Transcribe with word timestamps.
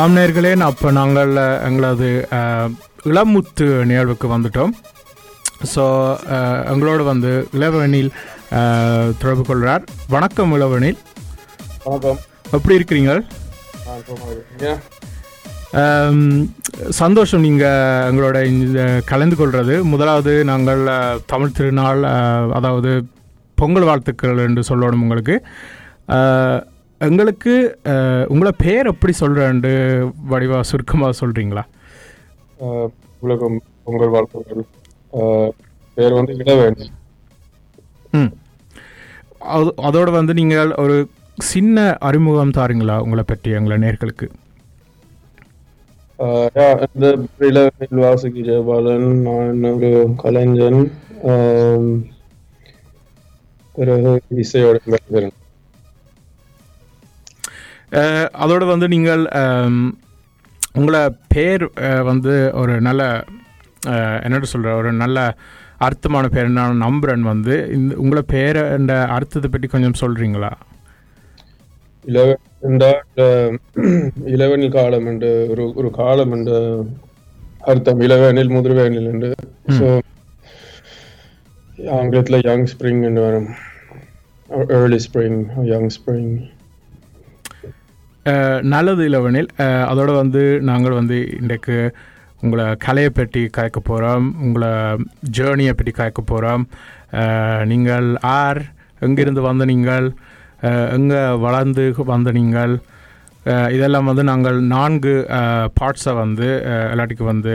ஆம் 0.00 0.14
நேர்களே 0.16 0.50
அப்போ 0.68 0.88
நாங்கள் 0.98 1.32
எங்களது 1.68 2.08
இளமுத்து 3.10 3.66
நிகழ்வுக்கு 3.90 4.26
வந்துட்டோம். 4.34 4.72
ஸோ 5.72 5.84
எங்களோட 6.72 7.00
வந்து 7.10 7.30
இளவனில் 7.56 8.10
தொடர்பு 9.20 9.44
கொள்கிறார். 9.48 9.84
வணக்கம் 10.14 10.54
இளவனில். 10.56 10.98
வணக்கம். 11.86 12.18
எப்படி 12.56 12.78
இருக்கிறீங்க? 12.78 13.12
நான் 13.86 14.04
சும்மா 14.08 14.28
இருக்கேன். 14.34 14.78
அம், 15.80 16.24
சந்தோஷம் 17.00 17.44
நீங்கள் 17.46 17.80
எங்களோட 18.10 18.38
இந்த 18.52 18.82
கலந்து 19.10 19.36
கொள்வது 19.40 19.74
முதலாவது 19.92 20.32
நாங்கள் 20.50 20.82
தமிழ் 21.32 21.56
திருநாள் 21.58 22.02
அதாவது 22.58 22.92
பொங்கல் 23.58 23.88
வாழ்த்துக்கள் 23.90 24.44
என்று 24.48 24.62
சொல்லணும் 24.70 25.04
உங்களுக்கு. 25.06 25.36
எங்களுக்கு 27.00 27.52
உங்களை 28.28 28.52
பேர் 28.58 28.86
எப்படி 28.86 29.12
சொல்கிறேன்ட்டு 29.20 29.72
வடிவா 30.30 30.60
சுருக்கமாக 30.60 31.18
சொல்கிறீங்களா 31.20 31.64
உலகம் 33.20 33.56
பொங்கல் 33.84 34.08
வாழ்த்துக்கள். 34.08 34.64
பேர் 35.96 36.12
வந்து 36.12 36.34
இளவேணி 36.34 36.86
ம். 38.12 38.30
அது 39.50 39.72
அதோடு 39.82 40.10
வந்து 40.10 40.34
நீங்கள் 40.34 40.70
ஒரு 40.74 40.96
சின்ன 41.44 41.96
அறிமுகம் 42.00 42.56
தாருங்களா 42.56 42.96
உங்களை 42.98 43.24
பற்றி 43.26 43.50
எங்களை 43.50 43.78
நேர்களுக்கு? 43.78 44.26
இந்த 46.86 47.06
ஜெயபாலன் 48.42 49.06
நான் 49.22 49.60
ஒரு 49.62 49.90
கலைஞன் 50.16 50.80
பிறகு 53.74 54.12
இசையோட 54.36 54.76
அதோடு 58.38 58.64
வந்து 58.66 58.88
நீங்கள் 58.88 59.22
உங்களை 60.74 61.00
பேர் 61.28 61.64
வந்து 62.04 62.32
ஒரு 62.54 62.80
நல்ல 62.80 63.02
அஹ், 63.88 64.18
என்னட்டு 64.22 64.48
சொல்கிற 64.48 64.74
ஒரு 64.76 64.90
நல்ல 64.96 65.18
அர்த்தமான 65.80 66.26
பேர் 66.28 66.48
நான் 66.52 66.82
நம்புகிறேன் 66.82 67.22
வந்து 67.24 67.54
இந்த 67.72 67.92
உங்களை 67.96 68.22
பேரை 68.26 68.62
இந்த 68.76 68.94
அர்த்தத்தை 69.10 69.48
பற்றி 69.50 69.68
கொஞ்சம் 69.68 70.00
சொல்கிறீங்களா 70.00 70.50
இளவெண்டா 72.04 72.90
இளவெனில் 74.32 74.68
காலம் 74.70 75.06
என்று 75.06 75.30
ஒரு 75.48 75.64
ஒரு 75.74 75.90
காலம் 75.92 76.32
என்று 76.32 76.58
அர்த்தம் 77.62 78.00
இளவேனில் 78.00 78.54
முதிர்வேனில் 78.54 79.10
என்று. 79.10 79.30
ஸோ 79.78 79.86
ஆங்கிலத்தில் 81.92 82.44
யங் 82.44 82.68
ஸ்ப்ரிங் 82.72 83.02
என்று 83.04 83.22
வரும். 83.22 83.48
ஏர்லி 84.74 84.98
ஸ்ப்ரிங் 84.98 85.40
யங் 85.64 85.90
ஸ்ப்ரிங் 85.96 86.32
நல்லது 88.62 89.08
இளவனில் 89.08 89.50
அதோடு 89.86 90.12
வந்து 90.12 90.60
நாங்கள் 90.60 90.92
வந்து 90.92 91.36
இன்றைக்கு 91.40 91.94
உங்களை 92.42 92.76
கலையை 92.76 93.10
பற்றி 93.10 93.46
கயக்க 93.46 93.80
போகிறோம் 93.80 94.26
உங்களை 94.42 94.70
ஜேர்னியை 95.38 95.72
பற்றி 95.72 95.92
கயக்க 95.92 96.20
போகிறோம் 96.20 96.68
நீங்கள் 97.64 98.16
ஆர் 98.16 98.60
எங்கிருந்து 99.00 99.42
வந்த 99.42 99.64
நீங்கள் 99.64 100.12
எங்கே 100.90 101.36
வளர்ந்து 101.36 101.94
வந்த 101.96 102.30
நீங்கள் 102.30 102.78
இதெல்லாம் 103.76 104.04
வந்து 104.04 104.22
நாங்கள் 104.22 104.60
நான்கு 104.60 105.14
பார்ட்ஸை 105.80 106.14
வந்து 106.14 106.48
எல்லாட்டிக்கு 106.92 107.24
வந்து 107.24 107.54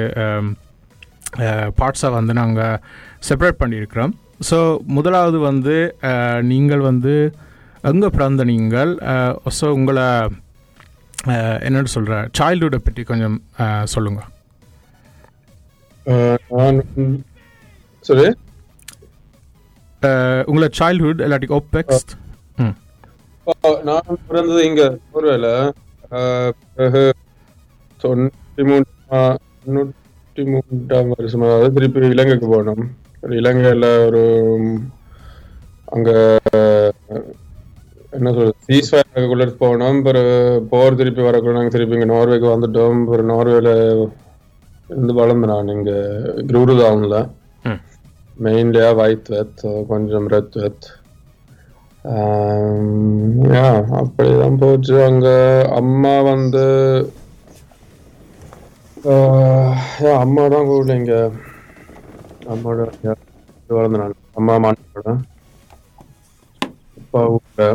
பார்ட்ஸை 1.79 2.11
வந்து 2.11 2.33
நாங்கள் 2.33 2.79
செப்பரேட் 3.29 3.61
பண்ணியிருக்கிறோம். 3.63 4.13
ஸோ 4.49 4.77
முதலாவது 4.85 5.37
வந்து 5.37 5.95
நீங்கள் 6.41 6.79
வந்து 6.79 7.33
எங்கே 7.81 8.09
பிறந்த 8.09 8.43
நீங்கள் 8.43 8.97
ஸோ 9.59 9.67
உங்களை 9.67 10.27
என்னன்னு 11.65 11.93
சொல்கிற 11.93 12.15
சைல்டுஹுட்டை 12.39 12.79
பற்றி 12.79 13.03
கொஞ்சம் 13.03 13.37
சொல்லுங்க. 13.85 14.21
நான் 16.51 16.81
சரி 18.05 18.25
அஹ், 20.01 20.43
உங்களை 20.45 20.67
சைல்ட்ஹுட் 20.79 21.23
இல்லாட்டி 21.25 21.49
ஒப்பெக்ஸ் 21.55 22.05
நான் 23.83 24.19
பிறந்தது 24.27 24.61
இங்க 24.65 24.83
ஒருவேளை. 25.11 25.53
பிறகு 26.75 27.01
தொண்ணூற்றி 28.01 28.63
மூணு 28.63 28.85
தொண்ணூற்றி 29.11 30.43
மூன்றாம் 30.47 31.11
வருஷம் 31.11 31.41
அதாவது 31.41 31.73
திருப்பி 31.73 32.07
இலங்கைக்கு 32.07 32.47
போனோம். 32.53 32.83
இலங்கையில 33.39 33.85
ஒரு 34.05 34.23
அங்க 35.87 36.09
என்ன 38.17 38.29
சொல்றது? 38.35 38.55
சீஸ்வயருக்குள்ள 38.67 39.45
போனோம். 39.61 39.99
பிறகு 40.07 40.33
போர் 40.71 40.97
திருப்பி 40.99 41.21
வரக்குள்ள 41.27 41.57
நாங்க 41.57 41.73
திருப்பி 41.75 41.97
இங்க 41.97 42.09
நார்வேக்கு 42.13 42.47
வந்துட்டோம். 42.53 42.99
பிறகு 43.09 43.31
நார்வேல 43.33 43.71
இருந்து 44.89 45.13
வளர்ந்து 45.19 45.47
நான் 45.51 45.73
இங்க 45.75 45.91
குருதாவுன்ல. 46.51 47.17
மெயின்லியா 48.45 48.87
வைத் 48.99 49.29
வெத் 49.33 49.61
கொஞ்சம் 49.91 50.27
ரெத் 50.33 50.57
வெத் 50.61 50.87
யா 53.53 53.67
அப்படிதான் 53.99 54.59
போச்சு. 54.63 54.95
அங்க 55.09 55.27
அம்மா 55.79 56.13
வந்து 56.31 56.65
அம்மா 60.23 60.43
தான் 60.53 60.69
கூட 60.71 60.93
இங்க. 60.99 61.15
அம்மாவோட 62.53 62.87
வளர்ந்த 63.77 63.99
நான். 64.01 64.15
அம்மா 64.39 64.55
மாட்டோட 64.63 65.09
அப்பா 66.99 67.21
வீட்டுல 67.33 67.65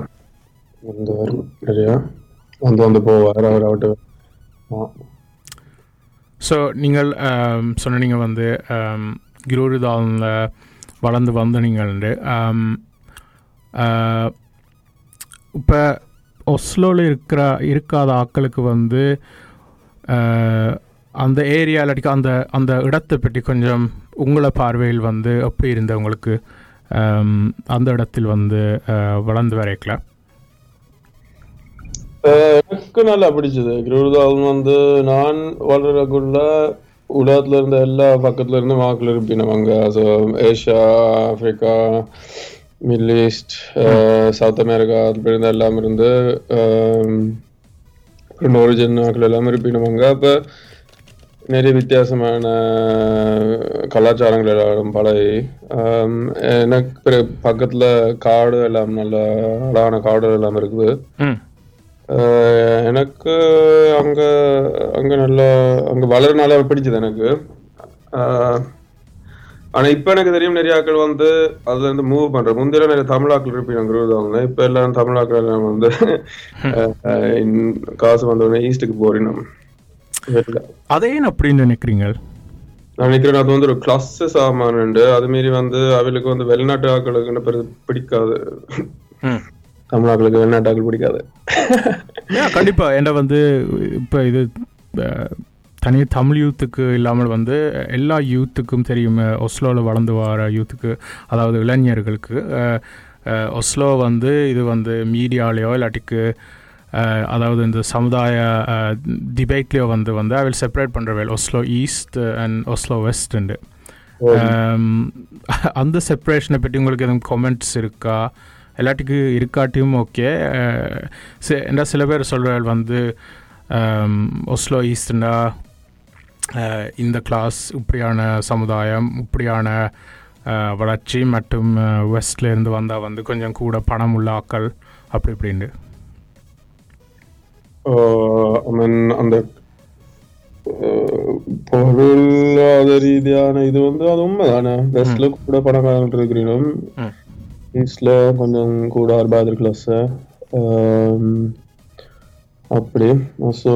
வந்தவர் 0.82 1.20
வரும். 1.22 1.48
நிறையா 1.62 1.94
வந்து 2.62 2.82
வந்து 2.84 3.00
போவார் 3.06 3.48
அவர் 3.48 3.66
அவட்டு 3.66 3.88
ஸோ 6.40 6.56
நீங்கள் 6.82 7.08
சொன்னீங்க 7.78 8.16
வந்து 8.18 8.46
கிரோரிதானில் 9.46 10.28
வளர்ந்து 11.00 11.32
வந்த 11.34 11.58
நீங்கள் 11.60 11.92
இப்போ 15.54 15.80
ஒஸ்லோவில் 16.46 17.06
இருக்கிற 17.06 17.40
இருக்காத 17.70 18.10
ஆக்களுக்கு 18.18 18.60
வந்து 18.66 19.02
அந்த 21.14 21.40
ஏரியா 21.54 21.82
இல்லாட்டிக்கு 21.82 22.14
அந்த 22.14 22.30
அந்த 22.52 22.72
இடத்தை 22.86 23.16
பற்றி 23.18 23.40
கொஞ்சம் 23.42 23.84
உங்களை 24.24 24.50
பார்வையில் 24.54 25.06
வந்து 25.06 25.32
எப்படி 25.46 25.68
இருந்த 25.70 25.92
உங்களுக்கு? 25.96 26.34
அந்த 27.70 27.88
இடத்தில் 27.90 28.32
வந்து 28.32 28.60
அஹ், 28.92 29.18
வளர்ந்து 29.26 29.56
வரைக்கலாம் 29.56 30.02
எனக்கு 32.24 33.02
நல்லா 33.04 33.28
பிடிச்சது 33.30 33.74
கிருதாவன் 33.86 34.46
வந்து 34.46 34.76
நான் 35.04 35.38
வளரக்குள்ள 35.70 36.38
உலகத்துல 37.10 37.58
இருந்த 37.58 37.78
எல்லா 37.80 38.08
பக்கத்துல 38.24 38.58
இருந்து 38.58 38.76
வாக்குல 38.76 39.12
இருப்பினவங்க 39.12 39.70
so 39.96 40.02
Asia 40.48 40.82
Africa 41.24 41.74
Middle 42.88 43.14
East 43.20 43.54
South 44.30 44.62
America 44.64 45.00
அப்படி 45.06 45.32
இருந்த 45.32 45.48
எல்லாம் 45.48 45.78
இருந்து 45.78 46.10
ஒரிஜின் 48.60 49.02
வாக்குல 49.02 49.28
எல்லாம் 49.28 49.50
இருப்பினவங்க 49.50 50.04
அப்போ 50.08 50.32
நிறைய 51.48 51.72
வித்தியாசமான 51.74 52.46
கலாச்சாரங்கள் 53.94 54.52
எல்லாரும் 54.52 54.92
பழகி 54.92 55.30
எனக்கு 56.64 57.12
பக்கத்துல 57.42 57.84
காடு 58.18 58.58
எல்லாம் 58.64 58.92
நல்ல 58.94 59.16
அழகான 59.68 60.00
காடு 60.00 60.28
எல்லாம் 60.32 60.58
இருக்குது 60.60 60.90
எனக்கு 62.88 63.32
அங்க 64.00 64.20
அங்க 64.98 65.16
நல்லா 65.16 65.44
அங்க 65.90 66.06
வளரனால 66.12 66.64
பிடிச்சது 66.64 66.96
எனக்கு. 66.96 67.28
ஆஹ் 68.18 68.60
ஆனா 69.74 69.88
இப்ப 69.94 70.12
எனக்கு 70.12 70.32
தெரியும் 70.32 70.52
நிறைய 70.52 70.76
ஆட்கள் 70.76 71.04
வந்து 71.04 71.26
அதுல 71.64 71.86
இருந்து 71.86 72.12
மூவ் 72.12 72.32
பண்ற 72.32 72.52
முந்தைய 72.58 72.84
நிறைய 72.84 73.02
தமிழ் 73.12 73.32
ஆட்கள் 73.34 73.54
இருப்பீங்க 73.54 73.90
குருதாங்க 73.90 74.48
இப்ப 74.48 74.64
எல்லாம் 74.64 74.98
தமிழ் 74.98 75.18
ஆட்கள் 75.20 75.42
எல்லாம் 75.42 75.68
வந்து 75.68 75.90
காசு 78.02 78.24
வந்த 78.24 78.46
உடனே 78.46 78.68
ஈஸ்டுக்கு 78.68 78.94
போறோம் 78.98 79.46
அதே 80.90 81.20
அப்படின்னு 81.30 81.64
நினைக்கிறீங்க? 81.64 82.04
நான் 82.96 83.08
நினைக்கிறேன் 83.08 83.38
அது 83.38 83.52
வந்து 83.52 83.68
ஒரு 83.68 83.76
கிளாஸ் 83.84 84.08
சாமான் 84.34 84.78
உண்டு. 84.82 85.12
அது 85.16 85.28
மாரி 85.28 85.48
வந்து 85.54 85.78
அவளுக்கு 85.98 86.32
வந்து 86.32 86.44
வெளிநாட்டு 86.50 86.90
ஆக்களுக்கு 86.90 87.52
பிடிக்காது. 87.88 88.36
தமிழாக்களுக்கு 89.90 90.40
வெளிநாட்டு 90.40 90.70
ஆக்கள் 90.70 90.88
பிடிக்காது. 90.88 91.20
கண்டிப்பா. 92.54 92.86
என்ன 92.94 93.12
வந்து 93.12 93.38
இப்போ 93.98 94.18
இது 94.24 94.40
அஹ், 95.02 95.32
தனி 95.78 96.00
தமிழ் 96.10 96.40
யூத்துக்கு 96.40 96.84
இல்லாமல் 96.94 97.28
வந்து 97.28 97.56
எல்லா 97.90 98.16
யூத்துக்கும் 98.30 98.86
தெரியும். 98.86 99.18
ஒஸ்லோவில் 99.46 99.82
வளர்ந்து 99.82 100.14
வர 100.18 100.48
யூத்துக்கு 100.56 100.90
அதாவது 101.28 101.58
இளைஞர்களுக்கு 101.64 102.36
ஒஸ்லோ 103.56 103.88
வந்து 104.00 104.32
இது 104.50 104.62
வந்து 104.66 104.92
மீடியாலேயோ 105.12 105.70
இல்லாட்டிக்கு 105.76 106.22
அதாவது 107.28 107.60
இந்த 107.62 107.80
சமுதாய 107.90 108.36
டிபேட்லேயோ 109.36 109.84
வந்து 109.88 110.10
வந்து 110.16 110.34
ஐ 110.36 110.44
வில். 110.44 110.60
செப்பரேட் 110.60 110.94
பண்ணுறவேல் 110.94 111.32
ஒஸ்லோ 111.34 111.60
ஈஸ்ட் 111.76 112.18
அண்ட் 112.42 112.58
ஒஸ்லோ 112.68 112.96
வெஸ்ட்ண்டு 113.04 113.56
அந்த 115.76 115.98
செப்பரேஷனை 116.06 116.58
பற்றி 116.58 116.78
உங்களுக்கு 116.78 117.06
எதுவும் 117.06 117.26
கமெண்ட்ஸ் 117.28 117.74
இருக்கா? 117.76 118.16
எல்லாத்துக்கு 118.80 119.18
இருக்காட்டியும் 119.36 119.94
ஓகே. 120.00 120.28
என்ன 121.66 121.84
சில 121.90 122.04
பேர் 122.08 122.30
சொல்கிறார்கள் 122.30 122.72
வந்து 122.72 123.00
ஒஸ்லோ 124.54 124.78
ஈஸ்ட்னா 124.88 125.32
இந்த 126.98 127.18
கிளாஸ் 127.26 127.60
இப்படியான 127.74 128.20
சமுதாயம் 128.46 129.08
இப்படியான 129.20 129.68
வளர்ச்சி 130.78 131.20
மற்றும் 131.32 131.70
வெஸ்ட்ல 132.12 132.50
இருந்து 132.50 132.70
வந்தால் 132.70 133.04
வந்து 133.04 133.22
கொஞ்சம் 133.24 133.56
கூட 133.58 133.78
பணம் 133.86 134.14
உள்ள 134.14 134.30
ஆக்கள் 134.38 134.66
அப்படி 135.10 135.34
இப்படின்னு 135.34 135.68
ஐ 138.62 138.72
மீன் 138.78 138.98
அந்த 139.18 139.36
அஹ், 140.80 141.36
பொருளாதார 141.68 142.96
ரீதியான 143.04 143.62
இது 143.64 143.78
வந்து 143.82 144.04
அது 144.10 144.20
உண்மைதானே? 144.26 144.74
வெஸ்ட்ல 144.92 145.28
கூட 145.36 145.58
பணக்காரங்க 145.60 146.18
இருக்கிறோம் 146.18 146.66
ம். 147.74 147.90
கொஞ்சம் 148.38 148.72
கூட 148.88 149.10
அர்பாதர் 149.16 149.60
கிளாஸு 149.60 149.96
அப்படி 152.70 153.08
ஸோ 153.60 153.72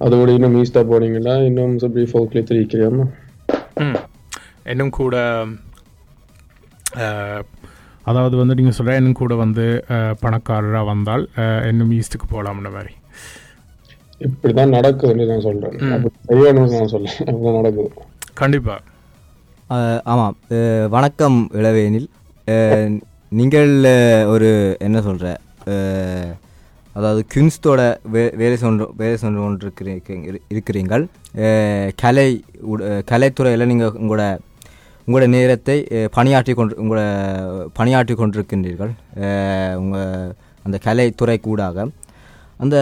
அதோட 0.00 0.28
இன்னும் 0.34 0.56
ஈஸ்டா 0.60 0.82
போனீங்களா 0.88 1.34
இன்னும் 1.46 1.76
அப்படி 1.80 2.04
ஃபோக்லேயே 2.10 2.44
தெரிவிக்கிறேன் 2.44 2.98
ம் 3.82 3.98
இன்னும் 4.66 4.96
கூட 4.96 5.16
அதாவது 8.04 8.34
வந்து 8.36 8.56
நீங்கள் 8.58 8.76
சொல்கிற 8.76 8.96
இன்னும் 8.96 9.20
கூட 9.20 9.34
வந்து 9.36 9.64
பணக்காரராக 10.22 10.90
வந்தால் 10.90 11.24
இன்னும் 11.70 11.94
ஈஸ்ட்டுக்கு 11.98 12.26
போகலாம்ன்ற 12.26 12.72
மாதிரி 12.72 12.92
இப்படிதான் 14.20 14.74
நடக்குதுன்னு 14.74 15.24
நான் 15.26 15.46
சொல்றேன் 15.46 15.78
அப்படி 15.94 16.12
செய்யணும்னு 16.30 16.74
நான் 16.74 16.92
சொல்றேன் 16.92 17.56
நடக்குது 17.58 17.88
கண்டிப்பாக 18.34 18.80
ஆமாம் 20.06 20.36
வணக்கம் 20.90 21.38
இளவேனில் 21.60 22.08
நீங்கள் 23.38 23.70
ஒரு 24.32 24.48
என்ன 24.86 24.98
சொல்கிற 25.06 25.28
அதாவது 26.96 27.20
கின்ஸ்டோட 27.34 27.80
வே 28.14 28.22
வேலை 28.40 28.56
சென்று 28.62 28.84
வேலை 28.98 29.14
சொன்று 29.22 29.40
கொண்டு 29.44 29.64
இருக்கிறீங்க 29.66 30.34
இருக்கிறீங்கள். 30.54 31.04
கலை 32.02 32.26
கலைத்துறையில் 33.10 33.70
நீங்கள் 33.70 33.96
உங்களோட 34.02 34.24
உங்களோட 35.06 35.26
நேரத்தை 35.36 35.76
பணியாற்றி 36.16 36.52
கொண்டு 36.58 36.76
உங்களோட 36.82 37.02
பணியாற்றி 37.78 38.14
கொண்டிருக்கின்றீர்கள். 38.20 38.92
உங்கள் 39.82 40.30
அந்த 40.66 40.76
கலைத்துறை 40.86 41.38
கூடாக. 41.48 41.86
அந்த 42.62 42.76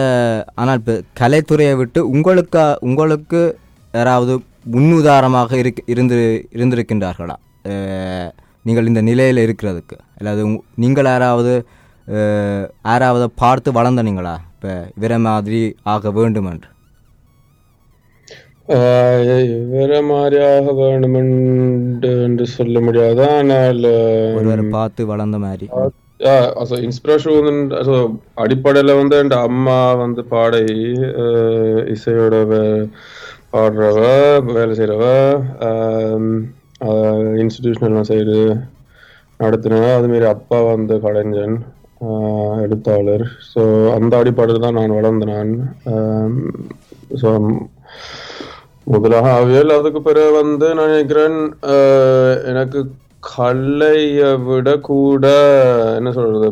ஆனால் 0.61 0.79
இப்போ 0.81 0.95
கலைத்துறையை 1.21 1.73
விட்டு 1.81 1.99
உங்களுக்கு 2.15 2.63
உங்களுக்கு 2.89 3.41
யாராவது 3.93 4.33
முன்னுதாரணமாக 4.75 5.57
இருக் 5.63 5.83
இருந்து 5.93 6.17
இருந்திருக்கின்றார்களா? 6.57 7.35
நீங்கள் 8.65 8.89
இந்த 8.91 9.01
நிலையில் 9.09 9.41
இருக்கிறதுக்கு. 9.45 9.97
அல்லது 10.19 10.43
நீங்கள் 10.83 11.09
யாராவது 11.13 11.53
யாராவது 12.91 13.25
பார்த்து 13.41 13.69
வளர்ந்தனீங்களா? 13.77 14.35
இப்போ 14.53 14.71
இவரை 14.97 15.17
மாதிரி 15.27 15.59
ஆக 15.93 16.11
வேண்டும் 16.19 16.47
என்று 16.51 16.69
ஆஹ் 18.75 19.21
வேற 19.71 19.93
மாதிரியாக 20.09 20.73
வேணுமென்று 20.79 22.11
என்று 22.25 22.45
சொல்ல 22.57 22.75
முடியாது? 22.85 23.21
ஆனால் 23.37 23.81
ஒருவரை 24.37 24.65
பார்த்து 24.75 25.01
வளர்ந்த 25.11 25.37
மாதிரி. 25.45 25.65
இன்ஸ்பிரேஷன் 26.87 27.61
அடிப்படையில 28.43 28.95
வந்து 28.99 29.17
என் 29.21 29.35
அம்மா 29.47 29.79
வந்து 30.01 30.23
ஆஹ் 31.23 31.81
இசையோட 31.95 32.35
பாடுறவ 33.53 33.99
வேலை 34.53 34.73
செய்யறவ 34.77 35.03
இன்ஸ்டிடியூஷனல் 37.41 38.09
சைடு 38.09 38.37
நடத்தினேன். 39.43 39.93
அதுமாரி 39.99 40.27
அப்பா 40.33 40.57
வந்து 40.71 40.95
கலைஞன் 41.05 41.55
எழுத்தாளர். 42.65 43.25
ஸோ 43.51 43.61
அந்த 43.97 44.13
அடிப்படையில் 44.21 44.65
தான் 44.65 44.77
நான் 44.79 44.97
வளர்ந்து 44.99 45.25
நான் 45.33 45.51
ஸோ 47.21 47.29
முதலாக 48.93 49.27
அவியல் 49.39 49.77
அதுக்கு 49.77 49.99
பிறகு 50.07 50.31
வந்து 50.41 50.67
நான் 50.77 50.93
நினைக்கிறேன் 50.93 51.37
எனக்கு 52.51 52.79
கலையை 53.29 54.31
விட 54.47 54.69
கூட 54.89 55.25
என்ன 55.99 56.11
சொல்றது 56.17 56.49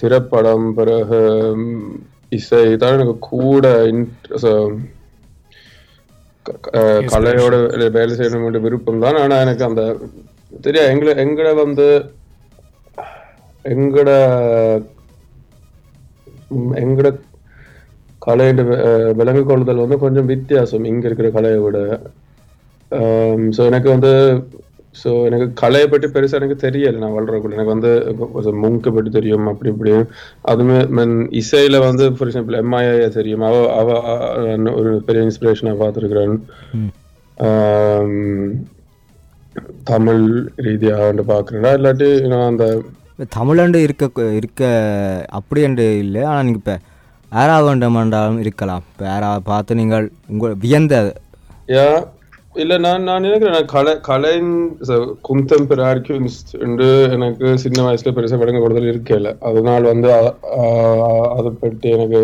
திரைப்படம் 0.00 0.68
பிறகு 0.78 1.20
இசை 2.38 2.64
தான் 2.82 2.96
எனக்கு 2.98 3.16
கூட 3.32 3.66
இன்ட்ரெஸ்ட் 3.92 4.50
கலையோட 7.12 7.54
வேலை 7.96 8.12
செய்யணும் 8.18 8.64
விருப்பம் 8.66 9.02
தான். 9.04 9.18
ஆனா 9.22 9.36
எனக்கு 9.44 9.64
அந்த 9.68 9.82
தெரியா 10.66 10.84
எங்களை 10.92 11.12
எங்கட 11.24 11.48
வந்து 11.64 11.86
எங்கட 13.64 14.10
எங்கட 16.84 17.08
கலையின் 18.26 18.62
விலங்கு 19.18 19.42
கொள்ளுதல் 19.50 19.82
வந்து 19.82 19.98
கொஞ்சம் 20.04 20.30
வித்தியாசம் 20.32 20.88
இங்க 20.92 21.06
இருக்கிற 21.08 21.28
கலையை 21.36 21.60
விட. 21.64 21.78
ஸோ 23.56 23.60
எனக்கு 23.70 23.88
வந்து 23.94 24.12
ஸோ 24.94 25.10
எனக்கு 25.28 25.46
கலையை 25.60 25.86
பற்றி 25.90 26.06
பெருசா 26.14 26.38
எனக்கு 26.40 26.56
தெரியல 26.64 27.00
நான் 27.02 27.14
வளரக்குள்ள 27.16 27.56
எனக்கு 27.58 27.74
வந்து 27.74 27.90
முங்கு 28.62 28.90
பற்றி 28.96 29.10
தெரியும் 29.18 29.50
அப்படி 29.52 29.70
இப்படி. 29.72 29.92
அதுமே 30.52 30.78
mean 30.96 31.12
இசையில 31.40 31.78
வந்து 31.86 32.06
ஃபார் 32.16 32.28
எக்ஸாம்பிள் 32.30 32.58
எம்ஐஏ 32.62 33.08
தெரியும். 33.18 33.44
அவ 33.50 33.56
அவ 33.80 33.88
ஒரு 34.80 34.92
பெரிய 35.08 35.28
இன்ஸ்பிரேஷனை 35.28 35.74
பார்த்துருக்கிறேன். 35.82 36.36
தமிழ் 39.92 40.24
ரீதியாக 40.66 41.08
வந்து 41.10 41.26
பார்க்குறேன். 41.32 41.70
இல்லாட்டி 41.78 42.10
நான் 42.32 42.48
அந்த 42.52 42.66
தமிழண்டு 43.38 43.78
இருக்க 43.86 44.28
இருக்க 44.40 44.62
அப்படி 45.38 45.60
என்று 45.68 45.86
இல்லை. 46.04 46.22
ஆனால் 46.28 46.44
நீங்கள் 46.46 46.62
இப்போ 46.62 46.76
யாராவது 47.32 47.66
வேண்டுமென்றாலும் 47.70 48.40
இருக்கலாம். 48.44 48.84
இப்போ 48.92 49.04
யாராவது 49.12 49.42
பார்த்து 49.50 49.80
நீங்கள் 49.80 50.06
உங்கள் 50.32 50.60
வியந்த 50.64 50.96
யா 51.76 51.90
இல்ல 52.54 52.76
நான் 52.84 53.04
நான் 53.08 53.24
நினைக்கிறேன் 53.26 53.54
நான் 53.56 53.72
கலை 53.72 53.92
கலைன் 54.08 54.48
குந்தெம்பரரி 55.28 56.00
குன்ஸ்ட் 56.06 56.50
என்று 56.64 56.88
எனக்கு 57.16 57.46
சின்ன 57.64 57.84
வயசுல 57.86 58.12
பெருசா 58.16 58.38
விளங்க 58.40 58.60
கூடுதல் 58.62 58.88
இருக்கல. 58.92 59.30
அதனால 59.48 59.82
வந்து 59.92 60.08
அதை 61.36 61.50
பற்றி 61.62 61.88
எனக்கு 61.96 62.20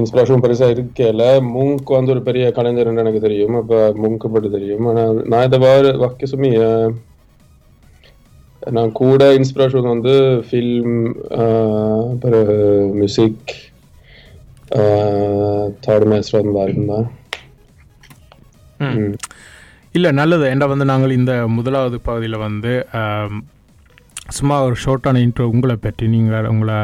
இன்ஸ்பிரேஷன் 0.00 0.42
பெருசா 0.44 0.68
இருக்கல. 0.74 1.22
முங்க் 1.54 1.96
வந்து 1.98 2.14
ஒரு 2.14 2.22
பெரிய 2.28 2.44
கலைஞர் 2.58 2.90
என்று 2.90 3.04
எனக்கு 3.04 3.24
தெரியும். 3.26 3.56
அப்ப 3.60 3.82
முங்க் 4.02 4.26
பற்றி 4.34 4.50
தெரியும். 4.56 4.86
ஆனால் 4.92 5.22
நான் 5.32 5.46
இதை 5.48 5.60
வார 5.66 5.94
வாக்கிய 6.04 6.30
சுமி 6.32 6.52
நான் 8.76 8.92
கூட 9.02 9.22
இன்ஸ்பிரேஷன் 9.38 9.92
வந்து 9.94 10.14
ஃபில்ம் 10.48 10.98
பிறகு 12.24 12.56
மியூசிக் 12.98 13.52
தேர்ட் 15.86 16.08
மேஸ்டர் 16.12 16.56
தான் 16.58 16.70
இருந்தேன் 16.70 17.08
இல்லை 19.94 20.10
நல்லது. 20.12 20.44
ஏன்டா 20.48 20.66
வந்து 20.68 20.86
நாங்கள் 20.86 21.16
இந்த 21.16 21.32
முதலாவது 21.54 21.96
பகுதியில் 22.02 22.44
வந்து 22.44 22.72
சும்மா 24.32 24.56
ஒரு 24.62 24.76
ஷார்ட்டான 24.82 25.22
இன்ட்ரோ 25.24 25.44
உங்களை 25.50 25.76
பற்றி 25.78 26.06
நீங்கள் 26.08 26.48
உங்களை 26.48 26.78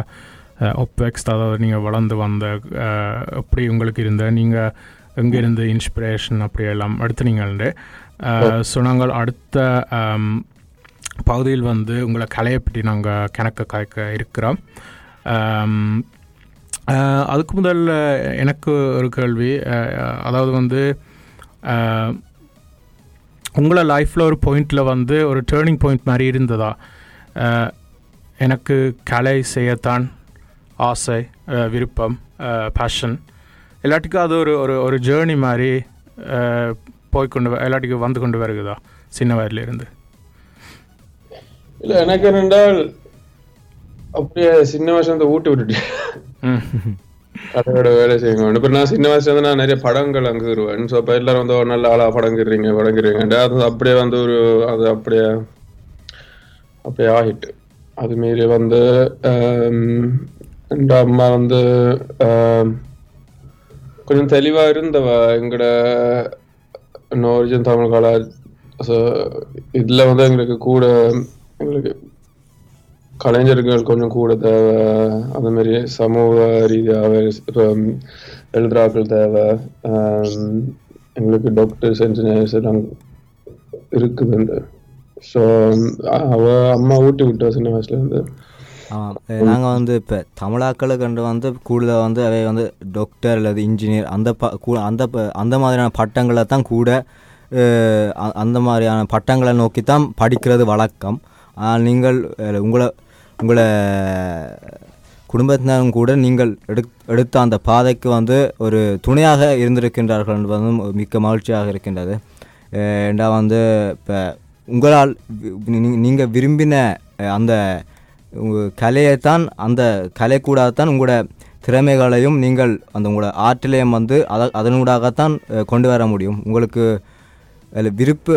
ஒப்பெக்ஸ்ட் 0.83 1.33
அதாவது 1.33 1.59
நீங்கள் 1.59 1.81
வளர்ந்து 1.81 2.15
வந்த 2.17 2.45
அஹ், 2.83 3.23
எப்படி 3.37 3.65
உங்களுக்கு 3.69 4.01
இருந்த 4.03 4.25
நீங்கள் 4.33 4.73
எங்கேருந்து 5.17 5.65
இன்ஸ்பிரேஷன் 5.73 6.41
அப்படியெல்லாம் 6.43 6.95
எடுத்துனீங்கள்ண்டு 7.01 7.69
ஸோ 8.69 8.79
நாங்கள் 8.81 9.13
அடுத்த 9.19 9.57
பகுதியில் 11.27 11.65
வந்து 11.65 11.95
உங்களை 12.05 12.27
கலையை 12.31 12.59
பற்றி 12.59 12.83
நாங்கள் 12.83 13.31
கணக்க 13.37 13.65
காய்க்க 13.67 14.13
இருக்கிறோம். 14.13 14.59
அதுக்கு 17.27 17.53
முதல்ல 17.57 17.93
எனக்கு 18.37 18.71
ஒரு 18.95 19.09
கேள்வி 19.11 19.51
அதாவது 20.23 20.51
வந்து 20.53 20.81
உங்களை 23.55 23.83
லைஃப்பில் 23.85 24.23
ஒரு 24.23 24.39
பாயிண்டில் 24.47 24.83
வந்து 24.85 25.29
ஒரு 25.29 25.45
டேர்னிங் 25.53 25.79
பாயிண்ட் 25.79 26.05
மாதிரி 26.05 26.25
இருந்ததா? 26.27 26.71
எனக்கு 28.39 28.77
கலை 29.05 29.45
செய்யத்தான் 29.55 30.05
ஆசை 30.83 31.19
விருப்பம் 31.71 32.17
பேஷன் 32.73 33.17
எல்லாத்துக்கும் 33.85 34.23
அது 34.23 34.35
ஒரு 34.37 34.59
ஒரு 34.59 34.83
ஒரு 34.83 34.97
ஜேர்னி 34.99 35.37
மாதிரி 35.39 35.71
வ- 37.49 37.63
எல்லாத்துக்கும் 37.67 38.05
வந்து 38.05 38.21
கொண்டு 38.21 38.39
வருகுதா? 38.39 38.75
சின்ன 39.09 39.35
வயதுல 39.35 39.63
இருந்து 39.63 39.87
இல்ல 41.81 42.01
எனக்கு 42.01 42.27
என்னென்றால் 42.29 42.79
அப்படியே 44.13 44.51
சின்ன 44.65 44.93
வயசுல 44.93 45.13
இருந்து 45.13 45.29
ஊட்டி 45.29 45.51
விட்டுட்டு 45.51 45.77
அதோட 47.59 47.89
வேலை 47.97 48.15
செய்யுங்க. 48.17 48.59
இப்ப 48.59 48.71
நான் 48.71 48.91
சின்ன 48.91 49.07
வயசுல 49.11 49.33
இருந்து 49.33 49.47
நான் 49.47 49.63
நிறைய 49.63 49.77
படங்கள் 49.83 50.29
அங்குருவேன் 50.31 50.89
ஸோ 50.91 50.97
இப்போ 51.01 51.15
எல்லாரும் 51.19 51.43
வந்து 51.43 51.59
ஒரு 51.59 51.69
நல்ல 51.73 51.93
ஆளா 51.93 52.07
படங்கிறீங்க 52.17 52.73
படங்கிறீங்க 52.79 53.23
அது 53.41 53.63
அப்படியே 53.71 53.95
வந்து 54.01 54.19
ஒரு 54.25 54.37
அது 54.73 54.85
அப்படியே 54.95 55.27
அப்படியே 56.85 57.11
ஆகிட்டு. 57.15 57.49
அது 57.97 58.15
மாரி 58.17 58.45
வந்து 58.53 58.81
என் 60.73 60.93
அம்மா 60.99 61.27
வந்து 61.35 61.61
கொஞ்சம் 64.09 64.33
தெளிவா 64.33 64.63
இருந்தவ 64.73 65.09
எங்கட 65.39 65.65
நோர்ஜன் 67.23 67.67
தமிழ் 67.69 67.93
கலா 67.93 68.13
இதுல 69.81 70.07
வந்து 70.11 70.27
எங்களுக்கு 70.29 70.57
கூட 70.67 70.85
எங்களுக்கு 71.61 71.93
கலைஞர்கள் 73.19 73.83
கொஞ்சம் 73.83 74.09
கூட 74.09 74.35
தேவை 74.37 74.75
அந்த 75.33 75.49
மாதிரி 75.51 75.87
சமூக 75.89 76.35
ரீதியாக 76.67 77.13
எழுதுறாக்கள் 78.53 79.11
தேவை. 79.11 79.45
எங்களுக்கு 81.13 81.53
டாக்டர்ஸ் 81.55 82.03
இன்ஜினியர்ஸ் 82.03 82.55
எல்லாம் 82.55 82.81
இருக்குது 83.93 84.59
ஸோ 85.33 85.41
அவ 86.29 86.45
அம்மா 86.73 86.97
ஊட்டி 86.99 87.25
விட்டா 87.25 87.49
சின்ன 87.49 87.71
வயசுலேருந்து 87.71 88.21
நாங்கள் 89.43 89.73
வந்து 89.73 89.95
இப்போ 89.95 90.19
தமிழாக்களுக்கு 90.41 90.99
கண்டு 90.99 91.23
வந்து 91.23 91.49
கூடுதலாக 91.63 92.03
வந்து 92.03 92.25
அவை 92.25 92.45
வந்து 92.45 92.65
டாக்டர் 92.93 93.37
அல்லது 93.37 93.61
இன்ஜினியர் 93.63 94.05
அந்த 94.07 94.33
ப 94.33 94.51
கூ- 94.67 94.83
அந்த 94.83 95.07
ப- 95.07 95.33
அந்த 95.35 95.59
மாதிரியான 95.59 95.91
பட்டங்களை 95.97 96.45
தான் 96.45 96.63
கூட 96.63 96.91
அந்த 98.35 98.61
மாதிரியான 98.61 99.05
பட்டங்களை 99.05 99.53
நோக்கி 99.53 99.83
தான் 99.83 100.13
படிக்கிறது 100.21 100.65
வழக்கம். 100.65 101.19
ஆனால் 101.57 101.83
நீங்கள் 101.83 102.19
உங்களை 102.61 102.87
உங்களை 103.39 103.65
குடும்பத்தினரும் 105.31 105.91
கூட 105.91 106.11
நீங்கள் 106.17 106.53
எடு 106.67 106.83
எடுத்த 107.07 107.41
அந்த 107.41 107.57
பாதைக்கு 107.65 108.09
வந்து 108.11 108.37
ஒரு 108.59 108.79
துணையாக 109.01 109.51
இருந்திருக்கின்றார்கள் 109.57 110.39
என்பதும் 110.39 110.81
மிக்க 110.93 111.21
மகிழ்ச்சியாக 111.21 111.69
இருக்கின்றது. 111.69 112.15
அஹ், 112.73 113.05
ஏண்டா 113.05 113.27
வந்து 113.35 113.61
இப்போ 113.95 114.19
உங்களால் 114.69 115.13
நீங்கள் 116.05 116.33
விரும்பின 116.35 116.75
அந்த 117.33 117.53
கலையைத்தான் 118.81 119.45
அந்த 119.59 119.83
கலை 120.15 120.39
கூடாதான் 120.41 120.91
உங்களோட 120.93 121.15
திறமைகளையும் 121.65 122.37
நீங்கள் 122.39 122.73
அந்த 122.93 123.07
உங்களோட 123.11 123.31
ஆற்றிலையும் 123.47 123.95
வந்து 123.97 124.17
அத 124.29 124.51
அதனூடாகத்தான் 124.55 125.35
கொண்டு 125.67 125.89
வர 125.89 126.03
முடியும். 126.07 126.39
உங்களுக்கு 126.47 126.85
அதில் 127.73 127.97
விருப்ப 127.97 128.37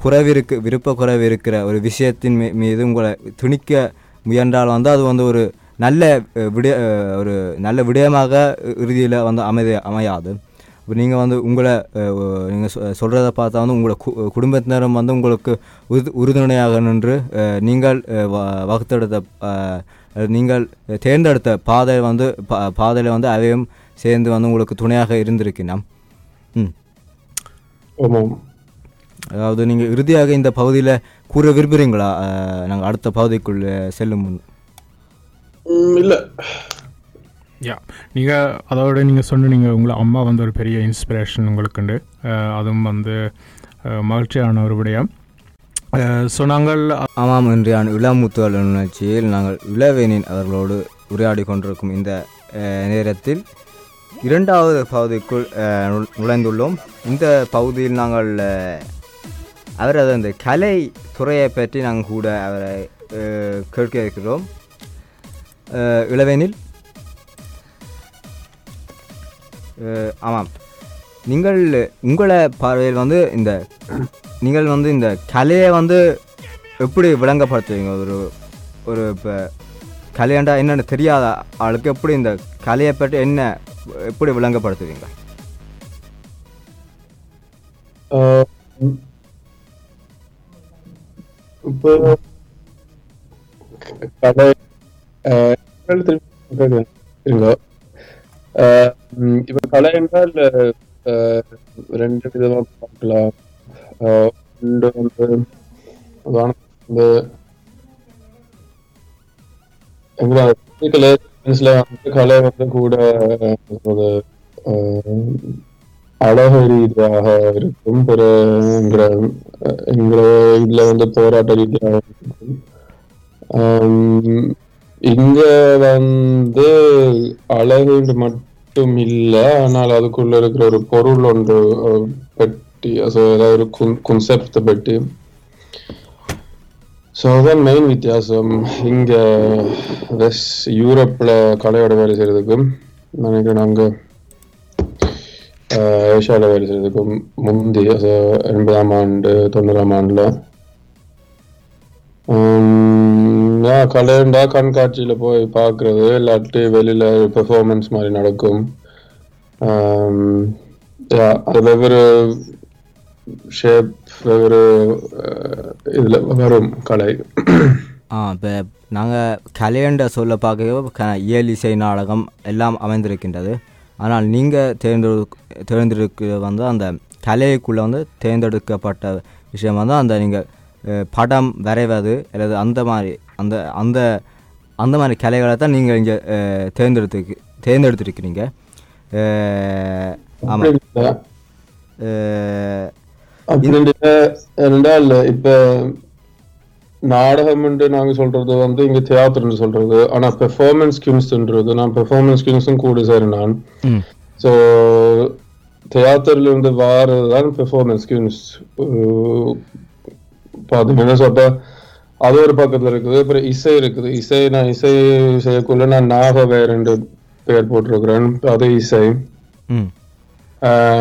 குறைவிருக்கு 0.00 0.54
விருப்ப 0.62 0.94
குறைவு 0.94 1.24
இருக்கிற 1.24 1.56
ஒரு 1.64 1.78
விஷயத்தின் 1.80 2.38
மீ 2.38 2.46
மீது 2.60 2.82
உங்களை 2.84 3.10
துணிக்க 3.36 3.72
முயன்றால் 4.24 4.68
வந்து 4.68 4.90
அது 4.90 5.02
வந்து 5.02 5.24
ஒரு 5.24 5.42
நல்ல 5.78 6.02
விட 6.16 6.48
விடய 6.56 6.74
ஒரு 7.18 7.32
நல்ல 7.58 7.82
விடயமாக 7.82 8.32
இறுதியில் 8.76 9.16
வந்து 9.22 9.42
அமைதி 9.42 9.72
அமையாது. 9.82 10.30
இப்போ 10.78 10.94
நீங்கள் 10.94 11.20
வந்து 11.20 11.36
உங்களை 11.42 11.72
நீங்கள் 12.50 12.72
சொல்கிறத 12.98 13.28
பார்த்தா 13.36 13.62
வந்து 13.62 13.76
உங்களை 13.76 13.94
கு 13.98 14.10
குடும்பத்தினரும் 14.28 14.92
வந்து 14.92 15.12
உங்களுக்கு 15.12 15.52
உறு 15.90 16.10
உறுதுணையாக 16.14 16.80
நின்று 16.80 17.14
நீங்கள் 17.60 18.00
வ- 18.32 18.42
வகுத்தெடுத்த 18.66 19.20
நீங்கள் 20.30 20.64
தேர்ந்தெடுத்த 21.00 21.56
பாதை 21.64 21.96
வந்து 22.00 22.26
பா 22.48 22.58
பாதையில் 22.76 23.10
வந்து 23.10 23.28
அவையும் 23.28 23.64
சேர்ந்து 23.98 24.30
வந்து 24.30 24.48
உங்களுக்கு 24.48 24.74
துணையாக 24.74 25.14
இருந்திருக்கின்றோம் 25.22 25.82
ம். 26.54 26.70
ஆமாம். 27.98 28.30
அதாவது 29.30 29.62
நீங்கள் 29.66 29.90
இறுதியாக 29.90 30.32
இந்த 30.32 30.50
பகுதியில் 30.52 30.92
கூற 31.30 31.52
விரும்புகிறீங்களா 31.52 32.08
நாங்கள் 32.66 32.88
அடுத்த 32.88 33.08
பகுதிக்குள் 33.10 33.62
செல்லும் 33.96 34.26
இல்ல. 36.00 36.14
யா 37.60 37.76
நீங்கள் 38.12 38.54
அதோட 38.70 39.02
நீங்கள் 39.02 39.28
சொன்ன 39.28 39.48
நீங்கள் 39.48 39.74
உங்களை 39.76 39.94
அம்மா 39.96 40.22
வந்து 40.22 40.42
ஒரு 40.42 40.52
பெரிய 40.52 40.78
இன்ஸ்பிரேஷன் 40.88 41.48
உங்களுக்குண்டு 41.50 41.96
அதுவும் 42.58 42.88
வந்து 42.90 43.14
அஹ், 43.84 44.02
மகிழ்ச்சியான 44.04 44.62
ஒரு 44.64 44.74
விடயம். 44.78 45.08
ஸோ 46.34 46.42
நாங்கள் 46.46 46.82
ஆமாம் 47.22 47.50
இன்றையான 47.52 47.92
இளமுத்துவல் 47.96 48.56
நிகழ்ச்சியில் 48.68 49.28
நாங்கள் 49.28 49.58
இளவேனின் 49.72 50.26
அவர்களோடு 50.30 50.76
உரையாடி 51.10 51.42
கொண்டிருக்கும் 51.44 51.92
இந்த 51.92 52.10
நேரத்தில் 52.92 53.42
இரண்டாவது 54.22 54.80
பகுதிக்குள் 54.90 55.46
நுழைந்துள்ளோம். 56.16 56.76
இந்த 57.04 57.24
பகுதியில் 57.50 58.00
நாங்கள் 58.00 58.30
அவர் 59.78 59.96
அது 59.98 60.12
அந்த 60.14 60.30
கலை 60.42 60.74
துறையை 61.16 61.48
பற்றி 61.50 61.78
நாங்கள் 61.80 62.10
கூட 62.10 62.26
அவரை 62.46 62.74
அஹ், 63.16 63.60
கேட்க 63.70 63.96
இருக்கிறோம். 64.02 64.44
இளவேனில்? 66.12 66.54
ஆமாம். 70.22 70.48
நீங்கள் 71.26 71.60
உங்களை 72.04 72.38
பார்வையில் 72.58 73.00
வந்து 73.02 73.18
இந்த 73.32 73.50
நீங்கள் 74.42 74.72
வந்து 74.72 74.88
இந்த 74.90 75.08
கலையை 75.32 75.68
வந்து 75.72 75.98
எப்படி 76.78 77.08
விளங்கப்படுத்துவீங்க 77.22 77.92
ஒரு 77.98 78.16
ஒரு 78.86 79.02
இப்போ 79.14 79.34
கலையாண்டா 80.18 80.54
என்னென்னு 80.60 80.84
தெரியாத 80.86 81.24
ஆளுக்கு 81.58 81.92
எப்படி 81.92 82.14
இந்த 82.14 82.32
கலையை 82.64 82.92
பற்றி 82.94 83.16
என்ன 83.24 83.40
எப்படி 84.10 84.32
விளங்கப்படுத்துவீங்க? 84.32 85.06
உம் 99.14 99.38
இப்ப 99.46 99.60
கலை 99.72 99.90
என்றால் 99.94 100.32
ஆஹ் 101.06 101.42
ரெண்டு 102.00 102.30
விதமா 102.34 102.60
பார்க்கலாம் 102.74 103.32
ஆஹ் 104.00 104.30
ஒன்று 104.62 104.90
வந்து 104.96 105.26
உதாரணத்துக்கு 106.26 106.88
வந்து 106.88 107.08
எங்களோட 110.18 110.50
physical 110.72 111.04
appearance-ல 111.08 111.70
வந்து 111.80 112.10
கலை 112.16 112.36
வந்து 112.40 112.66
கூட 112.76 112.94
ஆஹ் 114.64 115.24
ஒரு 116.24 116.30
அழகு 116.30 116.60
ரீதியாக 116.70 117.26
இருக்கும் 117.58 118.02
பிற 118.08 118.20
எங்கிற 119.92 120.20
இதுல 120.62 120.86
வந்து 120.90 121.06
போராட்ட 121.16 121.54
ரீதியாக 121.60 122.00
இருக்கும். 122.02 122.54
இங்க 125.02 125.40
வந்து 125.86 126.68
அழகு 127.60 127.96
மட்டும் 128.24 128.94
இல்லை 129.06 129.46
ஆனால் 129.64 129.96
அதுக்குள்ள 129.98 130.40
இருக்கிற 130.42 130.64
ஒரு 130.70 130.80
பொருள் 130.92 131.24
ஒன்று 131.32 131.58
பெட்டி 132.38 132.62
பற்றி 132.84 133.20
ஏதாவது 133.32 133.54
ஒரு 133.56 133.66
குன்செப்ட் 134.08 134.56
பற்றி 134.68 134.94
ஸோ 137.16 137.24
அதுதான் 137.32 137.62
மெயின் 137.68 137.86
வித்தியாசம். 137.92 138.52
இங்க 138.90 139.12
வெஸ் 140.20 140.46
யூரோப்ல 140.80 141.30
கலையோட 141.62 141.92
வேலை 142.00 142.14
செய்யறதுக்கும் 142.16 142.64
நினைக்கிறேன் 143.24 143.64
அங்கே 143.66 143.86
ஏஷியாவில் 146.14 146.48
வேலை 146.48 146.66
செய்யறதுக்கும் 146.66 147.14
முந்தி 147.34 147.82
அது 147.88 148.12
எண்பதாம் 148.44 148.92
ஆண்டு 148.92 149.32
தொண்ணூறாம் 149.56 149.94
ஆண்டில் 149.94 150.26
உம் 152.28 152.72
கண்காட்சியில் 154.50 155.20
போய் 155.20 155.42
பார்க்குறது 155.52 156.04
இல்லாட்டி 156.18 156.70
வெளியில் 156.70 157.08
பெர்ஃபார்மன்ஸ் 157.34 157.88
மாதிரி 157.88 158.10
நடக்கும் 158.10 158.60
அது 161.46 161.60
வெவ்வேறு 161.60 162.02
ஷேப் 163.50 163.92
வெவ்வேறு 164.24 164.62
இதில் 165.92 166.24
வரும் 166.34 166.70
கலை 166.82 167.10
ஆ 168.12 168.30
இப்போ 168.30 168.52
நாங்கள் 168.88 169.38
கலையண்ட 169.60 170.04
சொல்ல 170.06 170.36
பார்க்க 170.36 170.90
க 170.90 171.16
இயல் 171.16 171.48
இசை 171.48 171.74
நாடகம் 171.74 172.24
எல்லாம் 172.42 172.76
அமைந்திருக்கின்றது. 172.78 173.54
ஆனால் 174.04 174.26
நீங்கள் 174.34 174.74
தேர்ந்தெடு 174.82 175.22
தேர்ந்தெடுக்க 175.64 176.38
வந்து 176.40 176.62
அந்த 176.70 176.86
கலைக்குள்ளே 177.26 177.82
வந்து 177.86 178.00
தேர்ந்தெடுக்கப்பட்ட 178.18 179.04
விஷயம் 179.52 179.80
வந்து 179.80 179.94
அந்த 179.94 180.14
நீங்கள் 180.18 180.46
படம் 181.12 181.50
வரைவது 181.60 182.14
அல்லது 182.32 182.54
அந்த 182.56 182.80
மாதிரி 182.84 183.12
அந்த 183.36 183.54
அந்த 183.74 183.98
அந்த 184.78 184.94
மாதிரி 184.98 185.14
கலைகளை 185.16 185.54
தான் 185.56 185.74
நீங்கள் 185.76 185.98
இங்கே 186.00 186.16
தேர்ந்தெடுத்து 186.74 187.18
தேர்ந்தெடுத்திருக்கிறீங்க 187.66 188.42
ஆமாம். 190.46 190.66
என்றால் 194.66 195.08
இப்ப 195.26 195.48
நாடகம் 197.12 197.64
நாங்க 197.94 198.12
சொல்றது 198.18 198.52
வந்து 198.64 198.82
இங்க 198.88 199.00
தியேட்டர்னு 199.08 199.56
சொல்றது. 199.62 199.98
ஆனா 200.16 200.28
பெர்ஃபார்மன்ஸ் 200.42 200.98
கிங்ஸ்ன்றது 201.04 201.74
நான் 201.80 201.94
பெர்ஃபார்மன்ஸ் 201.96 202.44
கிங்ஸும் 202.46 202.82
கூட 202.84 203.04
சரி 203.10 203.28
நான். 203.36 203.54
ஸோ 204.44 204.50
தியேட்டர்ல 205.94 206.50
இருந்து 206.50 206.70
வாரது 206.82 207.26
தான் 207.34 207.48
பெர்ஃபார்மன்ஸ் 207.58 208.06
கியூன்ஸ் 208.10 208.40
பார்த்தீங்கன்னா 210.70 211.16
ஸோ 211.20 211.26
அப்போ 211.30 211.46
அது 212.26 212.36
ஒரு 212.44 212.54
பக்கத்துல 212.60 212.90
இருக்குது 212.92 213.20
அப்புறம் 213.22 213.46
இசை 213.52 213.72
இருக்குது. 213.80 214.08
இசை 214.20 214.40
நான் 214.54 214.70
இசை 214.74 214.92
செய்யக்குள்ள 215.46 215.86
நான் 215.94 216.12
நாகவே 216.14 216.60
ரெண்டு 216.72 216.92
பேர் 217.46 217.70
போட்டிருக்கிறேன். 217.72 218.28
அது 218.52 218.66
இசை. 218.80 219.02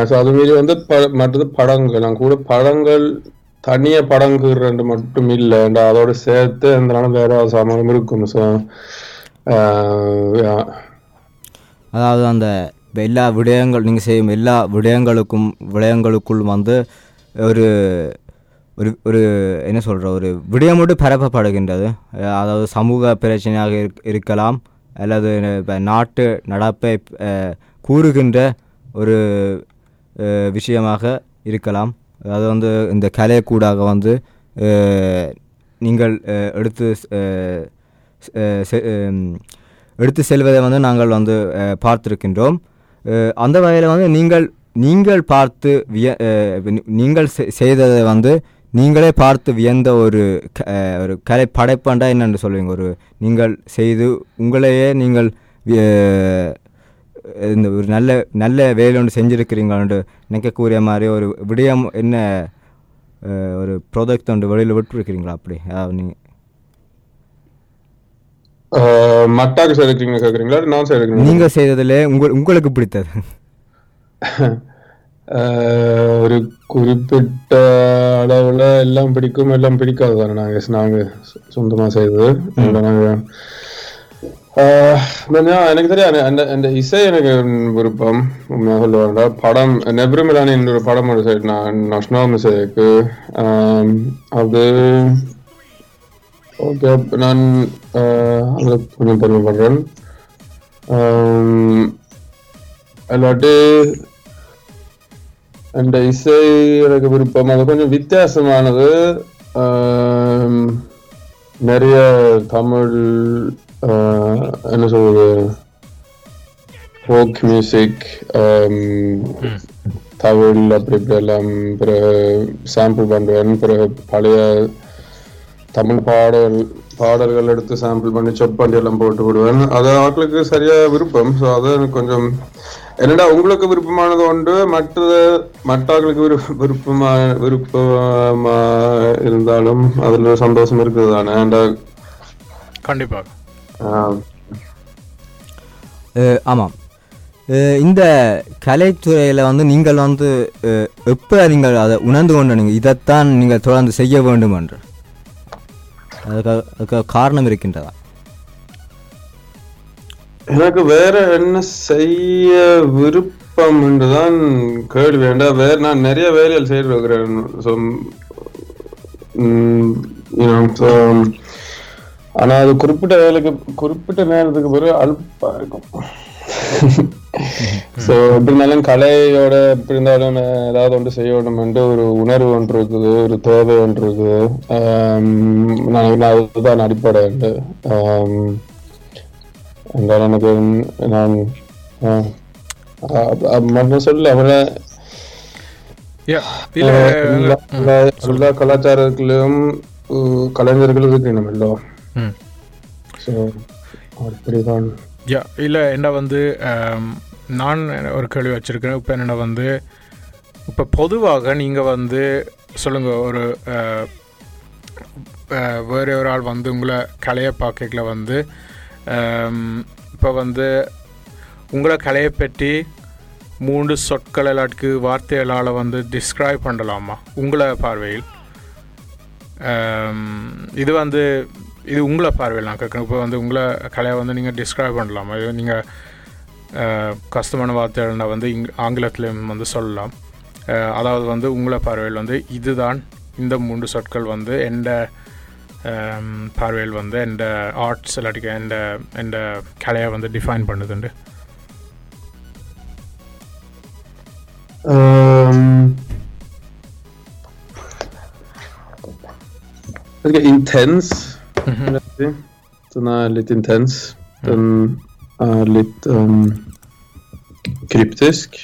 ஸோ 0.10 0.13
அது 0.22 0.31
மீறி 0.38 0.53
வந்து 0.60 0.75
மற்றது 1.22 1.45
படங்கள். 1.60 2.03
நான் 2.05 2.22
கூட 2.24 2.36
படங்கள் 2.51 3.05
தனியா 3.63 4.00
படங்குறது 4.00 4.84
மட்டும் 4.84 5.29
இல்லை. 5.29 5.60
அதோட 5.72 6.10
சேர்த்து 6.25 6.67
அதனால 6.75 7.08
வேற 7.17 7.48
சாமானும் 7.48 7.89
இருக்கும் 7.89 8.25
ஸோ 8.34 8.41
அதாவது 11.93 12.25
அந்த 12.25 12.48
எல்லா 13.08 13.29
விடயங்கள் 13.29 13.86
நீங்கள் 13.88 14.08
செய்யும் 14.08 14.27
எல்லா 14.27 14.55
விடயங்களுக்கும் 14.67 15.48
விடயங்களுக்குள் 15.74 16.41
வந்து 16.53 16.75
ஒரு 17.36 17.65
ஒரு 18.77 18.89
ஒரு 19.03 19.22
என்ன 19.65 19.79
சொல்கிற 19.79 20.12
ஒரு 20.12 20.29
விடயம் 20.51 20.77
மட்டும் 20.77 21.01
பரப்பப்படுகின்றது. 21.03 21.88
அதாவது 22.41 22.67
சமூக 22.67 23.17
பிரச்சனையாக 23.22 23.74
இருக்- 23.84 24.03
இருக்கலாம் 24.03 24.58
அல்லது 24.93 25.29
இப்போ 25.60 25.75
நாட்டு 25.89 26.25
நடப்பை 26.46 26.93
கூறுகின்ற 27.82 28.39
ஒரு 28.93 29.17
விஷயமாக 30.51 31.03
இருக்கலாம். 31.43 31.91
அதாவது 32.24 32.48
வந்து 32.48 32.72
இந்த 32.92 33.10
கலையக்கூடாக 33.18 33.84
வந்து 33.92 34.13
நீங்கள் 35.82 36.13
எடுத்து 36.53 36.96
செ- 38.70 38.86
எடுத்து 40.00 40.22
செல்வதை 40.24 40.60
வந்து 40.62 40.80
நாங்கள் 40.80 41.15
வந்து 41.18 41.36
பார்த்திருக்கின்றோம். 41.86 42.58
அந்த 43.36 43.58
வகையில் 43.65 43.92
வந்து 43.94 44.08
நீங்கள் 44.10 44.46
நீங்கள் 44.86 45.24
பார்த்து 45.24 45.72
விய 45.88 46.10
நீங்கள் 47.01 47.27
செ- 47.38 47.51
செய்ததை 47.60 48.01
வந்து 48.03 48.32
நீங்களே 48.74 49.12
பார்த்து 49.12 49.50
வியந்த 49.53 49.89
ஒரு 49.96 50.22
க- 50.58 50.65
ஒரு 51.01 51.13
கலை 51.24 51.46
படைப்பாண்டா 51.58 52.08
என்னென்று 52.13 52.39
சொல்லுவீங்க? 52.44 52.72
ஒரு 52.75 52.88
நீங்கள் 53.18 53.53
செய்து 53.65 54.08
உங்களையே 54.39 54.88
நீங்கள் 55.01 55.30
இந்த 57.53 57.70
ஒரு 57.70 57.88
நல்ல 57.88 58.10
நல்ல 58.36 58.74
வேலை 58.74 59.00
ஒன்று 59.00 59.18
செஞ்சுருக்கிறீங்களான்னு 59.20 59.98
நினைக்கக்கூடிய 60.30 60.82
மாதிரி 60.82 61.08
ஒரு 61.08 61.38
விடயம் 61.48 61.86
என்ன 61.94 62.15
ஒரு 63.58 63.84
ப்ராடக்ட் 63.94 64.30
ஒன்று 64.30 64.48
வெளியில் 64.48 64.74
விட்டுருக்கிறீங்களா 64.74 65.36
அப்படி? 65.38 65.58
நீங்கள் 65.92 66.20
மட்டாக்கு 69.36 69.77
சேர்க்கிறீங்க 69.77 70.20
கேட்குறீங்களா 70.24 70.65
நான் 70.65 70.84
சேர்க்கிறீங்க 70.84 71.25
நீங்கள் 71.27 71.48
செய்ததில் 71.50 72.06
உங்கள் 72.06 72.30
உங்களுக்கு 72.32 72.72
பிடித்தது. 72.72 73.10
ஒரு 76.22 76.38
குறிப்பிட்ட 76.65 77.53
அளவுல 78.24 78.80
எல்லாம் 78.80 79.12
பிடிக்கும் 79.12 79.50
எல்லாம் 79.50 79.77
பிடிக்காது 79.77 80.15
தானே 80.18 80.34
நாங்க. 80.34 80.62
நாங்க 80.68 80.98
சொ- 81.30 81.44
சொந்தமா 81.56 81.88
செய்தது. 81.88 82.27
அதனால 82.56 82.82
நாங்க 82.82 83.06
ஆஹ் 83.08 83.13
நான் 83.13 83.25
Uh, 84.62 84.98
எனக்கு 85.69 85.88
தெரியாது. 85.88 86.24
அந்த 86.24 86.41
அந்த 86.51 86.67
இசை 86.69 87.00
எனக்கு 87.03 87.31
விருப்பம். 87.74 88.19
உண்மையாக 88.48 88.81
சொல்ல 88.81 88.98
வேண்டாம் 88.98 89.39
படம் 89.41 89.74
நெப்ரமிலான 89.79 90.69
ஒரு 90.74 90.81
படம் 90.83 91.10
ஒரு 91.10 91.22
சைடு 91.22 91.43
நான் 91.43 91.79
நஷ்னாம் 91.93 92.31
மிசேக்கு 92.33 92.89
um, 93.43 93.89
அது 94.29 94.63
ஓகே 96.60 96.91
நான் 97.24 97.41
uh, 97.93 98.39
கொஞ்சம் 98.97 99.21
பெருமைப்படுறேன். 99.23 99.80
Um, 100.88 101.97
இல்லாட்டி 103.10 103.56
அந்த 105.71 105.97
இசை 106.04 106.39
எனக்கு 106.80 107.10
விருப்பம். 107.10 107.54
அது 107.56 107.65
கொஞ்சம் 107.65 107.93
வித்தியாசமானது. 107.97 108.89
Um, 109.56 110.56
நிறைய 111.60 111.97
தமிழ் 112.47 112.95
என்ன 114.74 114.86
சொல்றது? 114.93 115.28
ஃபோக் 117.06 117.39
மியூசிக் 117.48 118.04
தமிழ் 120.24 120.60
அப்படி 120.76 120.98
இப்படி 121.00 121.15
எல்லாம் 121.22 121.50
பிறகு 121.80 122.12
சாம்பிள் 122.74 123.10
பண்ணுவேன் 123.12 123.60
பிறகு 123.63 123.86
பழைய 124.12 124.38
தமிழ் 125.78 126.02
பாடல் 126.08 126.58
பாடல்கள் 127.02 127.52
எடுத்து 127.54 127.76
சாம்பிள் 127.84 128.15
பண்ணி 128.15 128.32
செக் 128.39 128.58
பண்ணி 128.60 128.80
எல்லாம் 128.80 129.00
போட்டு 129.02 129.24
விடுவேன். 129.28 129.62
அது 129.78 129.89
ஆட்களுக்கு 130.04 130.41
சரியா 130.52 130.76
விருப்பம். 130.96 131.32
ஸோ 131.41 131.46
அது 131.58 131.67
எனக்கு 131.78 131.98
கொஞ்சம் 132.00 132.28
என்னடா 133.04 133.26
உங்களுக்கு 133.36 133.65
விருப்பமானது 133.72 134.24
உண்டு? 134.32 134.56
மற்றது 134.76 135.19
மற்றவர்களுக்கு 135.72 136.26
விருப்ப 136.28 136.58
விருப்பமா 136.63 137.12
விருப்பமா 137.46 138.58
இருந்தாலும் 139.30 139.86
அதுல 140.08 140.36
சந்தோஷம் 140.46 140.84
இருக்குது 140.84 141.15
தானே? 141.15 141.63
கண்டிப்பாக 142.89 143.41
ஆமாம். 146.52 146.74
இந்த 147.86 148.02
கலைத்துறையில் 148.65 149.48
வந்து 149.48 149.63
நீங்கள் 149.72 150.04
வந்து 150.06 150.30
எப்போ 151.13 151.39
நீங்கள் 151.54 151.76
அதை 151.84 151.96
உணர்ந்து 152.10 152.34
கொண்டு 152.34 152.58
நீங்கள் 152.60 152.80
இதைத்தான் 152.80 153.32
நீங்கள் 153.39 153.65
தொடர்ந்து 153.67 153.93
செய்ய 154.00 154.22
வேண்டும் 154.28 154.56
என்று. 154.60 154.78
அதுக்கு 156.28 156.54
அதுக்கு 156.76 157.00
காரணம் 157.15 157.48
இருக்கின்றதா? 157.50 157.91
எனக்கு 160.58 160.82
வேற 160.96 161.15
என்ன 161.38 161.58
செய்ய 161.88 162.52
விருப்பம் 162.98 163.82
என்றுதான் 163.89 164.38
கேள்வி. 164.96 165.22
வேண்டாம் 165.26 165.62
வேற 165.63 165.76
நான் 165.88 166.06
நிறைய 166.08 166.30
வேலைகள் 166.38 166.72
செய்து 166.72 166.89
ஆனா 172.36 172.54
அது 172.62 172.72
குறிப்பிட்ட 172.76 173.15
வேலைக்கு 173.17 173.52
குறிப்பிட்ட 173.76 174.24
நேரத்துக்கு 174.30 174.69
பிறகு 174.69 174.93
அல்பா 175.02 175.50
இருக்கும். 175.58 175.88
ஸோ 178.06 178.13
எப்படி 178.30 178.52
இருந்தாலும் 178.52 178.84
கலையோட 178.88 179.56
எப்படி 179.74 179.96
இருந்தாலும் 179.96 180.36
ஏதாவது 180.69 180.93
ஒன்று 180.98 181.12
செய்யணும் 181.15 181.60
என்று 181.63 181.82
ஒரு 181.91 182.04
உணர்வு 182.22 182.50
ஒன்று 182.56 182.78
இருக்குது 182.78 183.12
ஒரு 183.22 183.36
தேவை 183.48 183.76
ஒன்று 183.84 184.04
இருக்குது. 184.06 184.38
நான் 185.93 186.26
அதுதான் 186.30 186.84
அடிப்படை 186.86 187.24
உண்டு 187.26 187.52
என்றால் 189.93 190.26
எனக்கு 190.28 190.52
நான் 191.13 191.36
மன்ன 193.72 193.98
சொல்ல 194.00 194.34
இல்ல 194.36 194.54
எல்லா 198.28 198.50
கலாச்சாரத்திலும் 198.60 199.58
உ- 200.10 200.48
கலைஞர்கள் 200.58 201.08
இருக்கணும் 201.08 201.50
எல்லாம் 201.54 201.82
ஸோ 203.23 203.34
அப்படிதான் 204.26 204.88
யா 205.28 205.41
இல்லை 205.58 205.82
என்ன 205.91 206.08
வந்து 206.12 206.39
ஆம், 206.69 207.12
நான் 207.56 207.82
ஒரு 208.12 208.28
கேள்வி 208.28 208.54
வச்சுருக்கேன் 208.54 208.97
இப்போ 208.97 209.13
என்னென்ன 209.13 209.36
வந்து 209.39 209.67
இப்போ 210.67 210.84
பொதுவாக 210.93 211.54
நீங்கள் 211.54 211.89
வந்து 211.89 212.21
சொல்லுங்கள் 212.76 213.23
ஒரு 213.23 213.43
அஹ், 213.71 214.06
அஹ், 215.52 215.82
வேறு 215.86 216.17
ஒரு 216.17 216.30
ஆள் 216.30 216.45
வந்து 216.47 216.71
உங்களை 216.71 216.97
கலையை 217.19 217.54
பார்க்கல 217.60 218.04
வந்து 218.06 218.38
இப்போ 220.13 220.32
வந்து 220.36 220.67
உங்களை 221.71 221.95
கலையை 221.97 222.30
பற்றி 222.34 222.71
மூன்று 223.60 223.95
சொற்கள் 224.04 224.49
எல்லாத்துக்கு 224.49 224.89
வார்த்தைகளால் 224.99 225.69
வந்து 225.73 225.99
டிஸ்கிரைப் 226.12 226.65
பண்ணலாமா? 226.65 227.15
உங்களை 227.36 227.67
பார்வையில். 227.76 228.26
ஆம், 229.67 230.26
இது 230.76 230.91
வந்து 230.93 231.21
இது 231.91 232.00
உங்களை 232.08 232.30
பார்வையில் 232.39 232.67
நான் 232.69 232.82
கேட்குறேன் 232.82 233.06
இப்போ 233.06 233.17
வந்து 233.24 233.39
உங்களை 233.43 233.63
கலையை 233.96 234.15
வந்து 234.19 234.36
நீங்கள் 234.38 234.58
டிஸ்கிரைப் 234.60 235.00
பண்ணலாமா? 235.00 235.36
இது 235.41 235.58
நீங்கள் 235.60 235.86
கஷ்டமான 237.36 237.74
வார்த்தைகள்னா 237.80 238.28
வந்து 238.36 238.48
இங் 238.56 238.69
ஆங்கிலத்திலையும் 238.86 239.52
வந்து 239.54 239.67
சொல்லலாம். 239.76 240.13
அதாவது 241.00 241.26
வந்து 241.34 241.48
உங்களை 241.58 241.80
பார்வையில் 241.88 242.22
வந்து 242.22 242.38
இதுதான் 242.58 243.02
இந்த 243.43 243.58
மூன்று 243.67 243.88
சொற்கள் 243.96 244.32
வந்து 244.36 244.56
எந்த 244.69 244.89
பார்வையில் 246.60 246.98
வந்து 247.02 247.17
எந்த 247.28 247.46
ஆர்ட்ஸ் 247.86 248.17
இல்லாட்டிக்கு 248.19 248.50
எந்த 248.62 248.76
எந்த 249.24 249.38
கலையை 249.86 250.10
வந்து 250.15 250.30
டிஃபைன் 250.38 250.67
பண்ணுதுண்டு? 250.72 251.12
Ähm, 254.93 255.60
okay, 261.62 261.87
intens. 261.87 262.35
Den 262.94 263.07
er 263.09 263.29
litt 263.31 263.51
intens. 263.51 263.94
Den 264.42 264.64
er 265.40 265.64
litt 265.66 266.07
um, 266.09 266.38
kryptisk. 267.88 268.57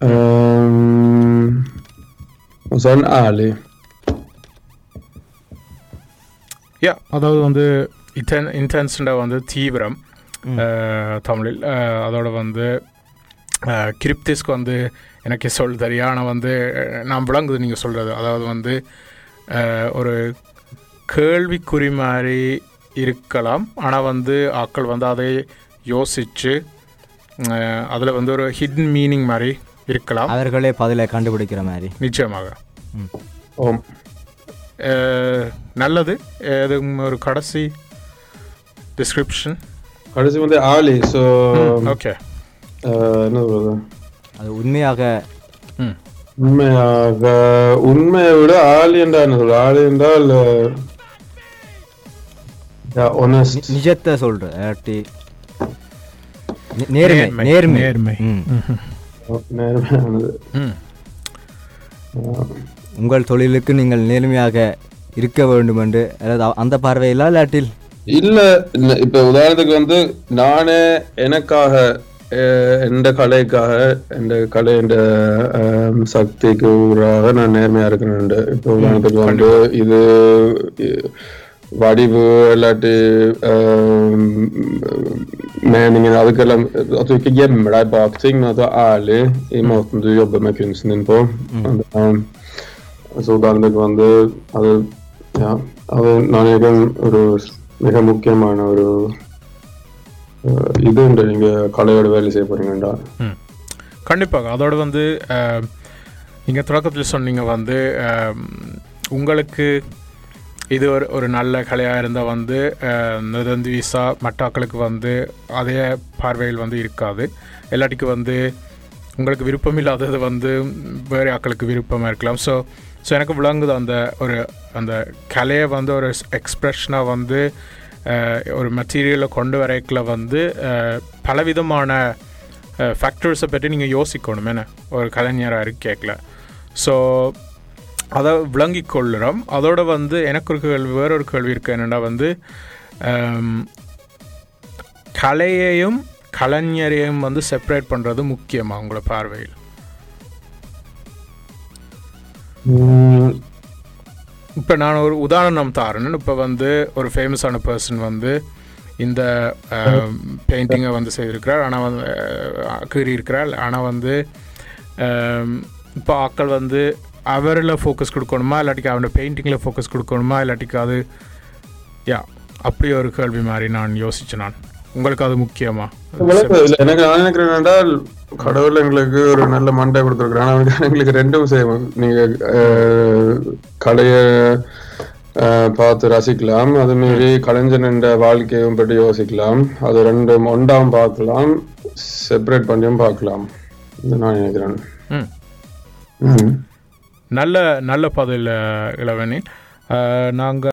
Um, 0.00 1.64
og 2.66 2.80
så 2.80 2.88
er 2.88 2.96
den 2.96 3.06
ærlig. 3.18 3.48
யா 6.82 6.92
அதாவது 7.10 7.40
வந்து 7.40 7.64
இன்டென் 8.14 8.48
இன்டென்ஸ்ட 8.52 9.12
வந்து 9.18 9.44
தீவிரம் 9.44 9.96
அஹ், 10.56 11.18
தமிழில் 11.20 11.62
அஹ், 11.66 12.00
அதோட 12.06 12.32
வந்து 12.32 12.66
அஹ், 13.66 13.92
கிரிப்திஸ்க்கு 13.98 14.52
வந்து 14.52 14.74
எனக்கு 15.22 15.48
சொல் 15.50 15.76
தெரியும் 15.76 16.08
ஆனால் 16.08 16.24
வந்து 16.24 16.52
அஹ், 16.82 17.04
நான் 17.04 17.24
விளங்குது 17.24 17.58
நீங்கள் 17.58 17.76
சொல்கிறது 17.76 18.14
அதாவது 18.14 18.44
வந்து 18.44 18.74
அஹ், 18.76 18.92
ஒரு 19.91 20.13
கேள்விக்குறி 21.09 21.93
மாதிரி 21.93 22.37
இருக்கலாம். 22.95 23.71
ஆனால் 23.75 24.01
வந்து 24.01 24.51
ஆட்கள் 24.53 24.83
வந்து 24.83 25.05
அதை 25.05 25.27
யோசித்து 25.85 26.53
அதில் 27.89 28.11
வந்து 28.11 28.31
ஒரு 28.31 28.45
ஹிடன் 28.59 28.89
மீனிங் 28.95 29.25
மாதிரி 29.25 29.51
இருக்கலாம். 29.87 30.29
அவர்களே 30.29 30.71
பதிலை 30.71 31.05
கண்டுபிடிக்கிற 31.05 31.63
மாதிரி. 31.63 31.87
நிச்சயமாக. 31.99 32.47
ஓம். 33.55 33.81
நல்லது. 35.73 36.13
எதுவும் 36.55 36.97
ஒரு 36.99 37.17
கடைசி 37.17 37.63
டிஸ்கிரிப்ஷன் 38.97 39.57
கடைசி 40.13 40.37
வந்து 40.37 40.57
ஆலி 40.69 40.95
ஸோ 41.13 41.21
ஓகே 41.91 42.13
என்ன 43.27 43.39
சொல்றது 43.43 43.73
அது 44.39 44.55
உண்மையாக 44.55 45.01
ம். 45.77 45.95
உண்மையாக 46.41 47.23
உண்மையை 47.81 48.33
விட 48.33 48.77
ஆலி 48.77 48.99
என்றால் 48.99 49.23
என்ன 49.23 49.35
சொல்ற? 49.35 49.55
ஆலி 49.59 49.79
என்றால் 49.81 50.29
ஒனஸ்ட் 53.19 53.57
நி- 53.57 53.67
நிஜத்தை 53.73 54.13
சொல்ற 54.21 54.45
நேர்மை 56.89 57.45
நேர்மை, 57.45 57.81
நேர்மை. 57.81 58.15
நேர்மையானது. 59.57 60.29
உங்கள் 62.95 63.23
தொழிலுக்கு 63.23 63.73
நீங்கள் 63.73 63.99
நேர்மையாக 64.01 64.57
இருக்க 65.15 65.45
வேண்டும் 65.45 65.77
என்று 65.77 66.01
அதாவது 66.21 66.53
அந்த 66.55 66.77
பார்வையிலா 66.77 67.27
இல்லாட்டில் 67.27 67.69
இல்ல 68.11 68.37
இல்ல 68.71 68.93
இப்ப 68.97 69.31
உதாரணத்துக்கு 69.31 69.73
வந்து 69.73 69.97
நானே 70.29 70.79
எனக்காக 71.15 71.73
எந்த 72.87 73.13
கலைக்காக 73.13 73.71
எந்த 74.09 74.45
கலை 74.49 74.77
என்ற 74.77 74.95
அஹ், 75.59 76.03
சக்திக்கு 76.05 76.67
ஊராக 76.83 77.31
நான் 77.31 77.55
நேர்மையா 77.55 77.85
இருக்கிறேன் 77.85 78.29
இப்ப 78.53 78.73
உதாரணத்துக்கு 78.73 79.21
வந்து 79.23 79.49
இது 79.73 79.99
வடிவு 81.77 82.23
இல்லாட்டி 82.55 82.93
meningen 85.71 86.13
அதுக்கெல்லாம் 86.15 86.63
att 86.93 87.07
du 87.07 87.15
ikke 87.15 87.31
gjemmer 87.31 87.71
deg 87.71 87.91
bak 87.91 88.17
ting, 88.17 88.39
men 88.39 88.49
at 88.49 88.55
du 88.55 88.63
er 88.63 88.71
ærlig 88.85 89.19
i 89.51 89.61
måten 89.63 90.01
du 90.01 90.09
jobber 90.11 90.39
med 90.39 90.57
kunsten 90.57 90.89
din 90.89 91.05
på. 91.05 91.17
And, 91.63 91.83
um, 91.93 92.17
så 93.21 93.33
உதாரணத்துக்கு 93.33 93.79
வந்து 93.79 94.07
அது 94.53 94.69
அது 95.89 96.09
நான் 96.27 96.45
நினைக்கிறேன் 96.45 96.81
இது 100.89 100.99
உண்டு. 101.07 101.49
கலையோட 101.77 102.07
வேலை 102.15 102.29
செய்ய 102.35 102.45
போறீங்கடா 102.49 102.91
கண்டிப்பாக. 104.09 104.51
அதோடு 104.55 104.75
வந்து 104.83 105.03
நீங்கள் 106.45 106.67
தொடக்கத்தில் 106.69 107.11
சொன்னீங்க 107.13 107.41
வந்து 107.55 107.77
உங்களுக்கு 109.17 109.65
இது 110.75 110.85
ஒரு 110.95 111.05
ஒரு 111.17 111.27
நல்ல 111.35 111.61
கலையாக 111.69 112.01
இருந்தால் 112.01 112.29
வந்து 112.33 112.59
நிரந்தி 113.31 113.71
விசா 113.75 114.03
மட்டாக்களுக்கு 114.25 114.77
வந்து 114.87 115.13
அதே 115.61 115.81
பார்வையில் 116.21 116.63
வந்து 116.63 116.77
இருக்காது. 116.83 117.23
எல்லாட்டிக்கு 117.75 118.07
வந்து 118.15 118.35
உங்களுக்கு 119.17 119.47
விருப்பம் 119.49 119.79
இல்லாதது 119.81 120.19
வந்து 120.29 120.51
வேறு 121.13 121.31
ஆட்களுக்கு 121.35 121.69
விருப்பமாக 121.71 122.11
இருக்கலாம். 122.11 122.39
ஸோ 122.45 122.53
ஸோ 123.05 123.11
எனக்கு 123.17 123.37
விளங்குது 123.39 123.73
அந்த 123.79 123.93
ஒரு 124.23 124.35
அந்த 124.79 124.93
கலையை 125.35 125.67
வந்து 125.77 125.91
ஒரு 125.99 126.09
எக்ஸ்ப்ரெஷனாக 126.39 127.09
வந்து 127.13 127.39
ஒரு 128.59 128.69
மெட்டீரியலை 128.77 129.27
கொண்டு 129.37 129.57
வரைக்கல 129.61 129.99
வந்து 130.13 130.41
பலவிதமான 131.27 131.91
ஃபேக்டர்ஸை 133.01 133.47
பற்றி 133.49 133.67
நீங்கள் 133.73 133.93
யோசிக்கணும். 133.97 134.49
என்ன? 134.53 134.63
ஒரு 134.97 135.07
கலைஞராக 135.17 135.65
இருக்கு 135.65 135.83
கேட்கல 135.87 136.13
ஸோ 136.83 136.93
அதை 138.19 138.31
விளங்கி 138.55 138.81
கொள்ளுறோம். 138.93 139.41
அதோட 139.57 139.81
வந்து 139.95 140.17
எனக்கு 140.29 140.51
ஒரு 140.53 140.61
கேள்வி 140.63 140.93
வேறொரு 140.99 141.25
கேள்வி 141.31 141.53
இருக்குது 141.53 141.75
என்னென்னா 141.75 141.99
வந்து 142.07 142.29
கலையையும் 145.21 145.99
கலைஞரையும் 146.39 147.23
வந்து 147.27 147.41
செப்பரேட் 147.51 147.91
பண்ணுறது 147.93 148.21
முக்கியமாக 148.33 148.81
உங்களோட 148.83 149.01
பார்வையில்? 149.13 149.55
இப்போ 154.55 154.75
நான் 154.75 155.03
ஒரு 155.03 155.15
உதாரணம் 155.19 155.71
தாரேன் 155.73 156.13
இப்போ 156.13 156.33
வந்து 156.37 156.69
ஒரு 156.93 157.09
ஃபேமஸான 157.13 157.59
பர்சன் 157.65 157.99
வந்து 157.99 158.31
இந்த 158.97 159.21
பெயிண்டிங்கை 160.49 160.89
வந்து 160.89 161.11
செய்திருக்கிறார். 161.11 161.61
ஆனால் 161.61 161.85
வந்து 161.87 162.03
அஹ், 162.65 162.83
கீறியிருக்கிறார். 162.91 163.51
ஆனால் 163.57 163.81
வந்து 163.81 164.13
இப்போ 165.95 166.13
ஆக்கள் 166.25 166.51
வந்து 166.51 166.81
அவரில் 167.27 167.79
ஃபோக்கஸ் 167.81 168.13
கொடுக்கணுமா? 168.13 168.59
இல்லாட்டிக்கு 168.61 168.91
அவனோட 168.91 169.11
பெயிண்டிங்கில் 169.15 169.61
ஃபோக்கஸ் 169.63 169.93
கொடுக்கணுமா? 169.93 170.37
இல்லாட்டிக்கு 170.43 170.77
அது 170.77 170.97
யா 172.07 172.19
அப்படி 172.61 172.93
ஒரு 172.93 173.11
கேள்வி 173.11 173.41
மாதிரி 173.41 173.67
நான் 173.69 173.95
யோசிச்சு 174.03 174.35
நான். 174.35 174.57
உங்களுக்கு 174.93 175.25
அது 175.25 175.37
முக்கியமாக 175.37 175.89
எனக்கு 176.81 177.03
நான் 177.03 177.21
நினைக்கிறேன் 177.21 177.91
கடவுள் 178.43 178.79
எங்களுக்கு 178.81 179.19
ஒரு 179.31 179.43
நல்ல 179.53 179.69
மண்டை 179.77 179.99
கொடுத்துருக்குறேன் 180.01 180.43
ஆனா 180.45 180.53
அவனுக்கு 180.55 180.85
எங்களுக்கு 180.87 181.13
ரெண்டும் 181.19 181.51
செய்வோம் 181.53 181.85
நீங்க 182.01 182.19
கலைய 183.85 184.13
பார்த்து 185.79 186.05
ரசிக்கலாம். 186.13 186.71
அது 186.81 186.93
மீறி 187.01 187.29
கலைஞன் 187.47 187.89
என்ற 187.89 188.07
வாழ்க்கையும் 188.23 188.77
பற்றி 188.79 188.95
யோசிக்கலாம். 189.03 189.61
அது 189.87 189.99
ரெண்டும் 190.09 190.47
ஒன்றாம் 190.53 190.91
பார்க்கலாம். 190.97 191.51
செப்பரேட் 192.29 192.69
பண்ணியும் 192.71 193.01
பார்க்கலாம். 193.03 193.45
நான் 194.23 194.37
நினைக்கிறேன். 194.39 194.77
நல்ல 197.39 197.57
நல்ல 197.91 198.05
பதில் 198.19 198.51
இளவனி 199.03 199.39
நாங்கள் 200.41 200.69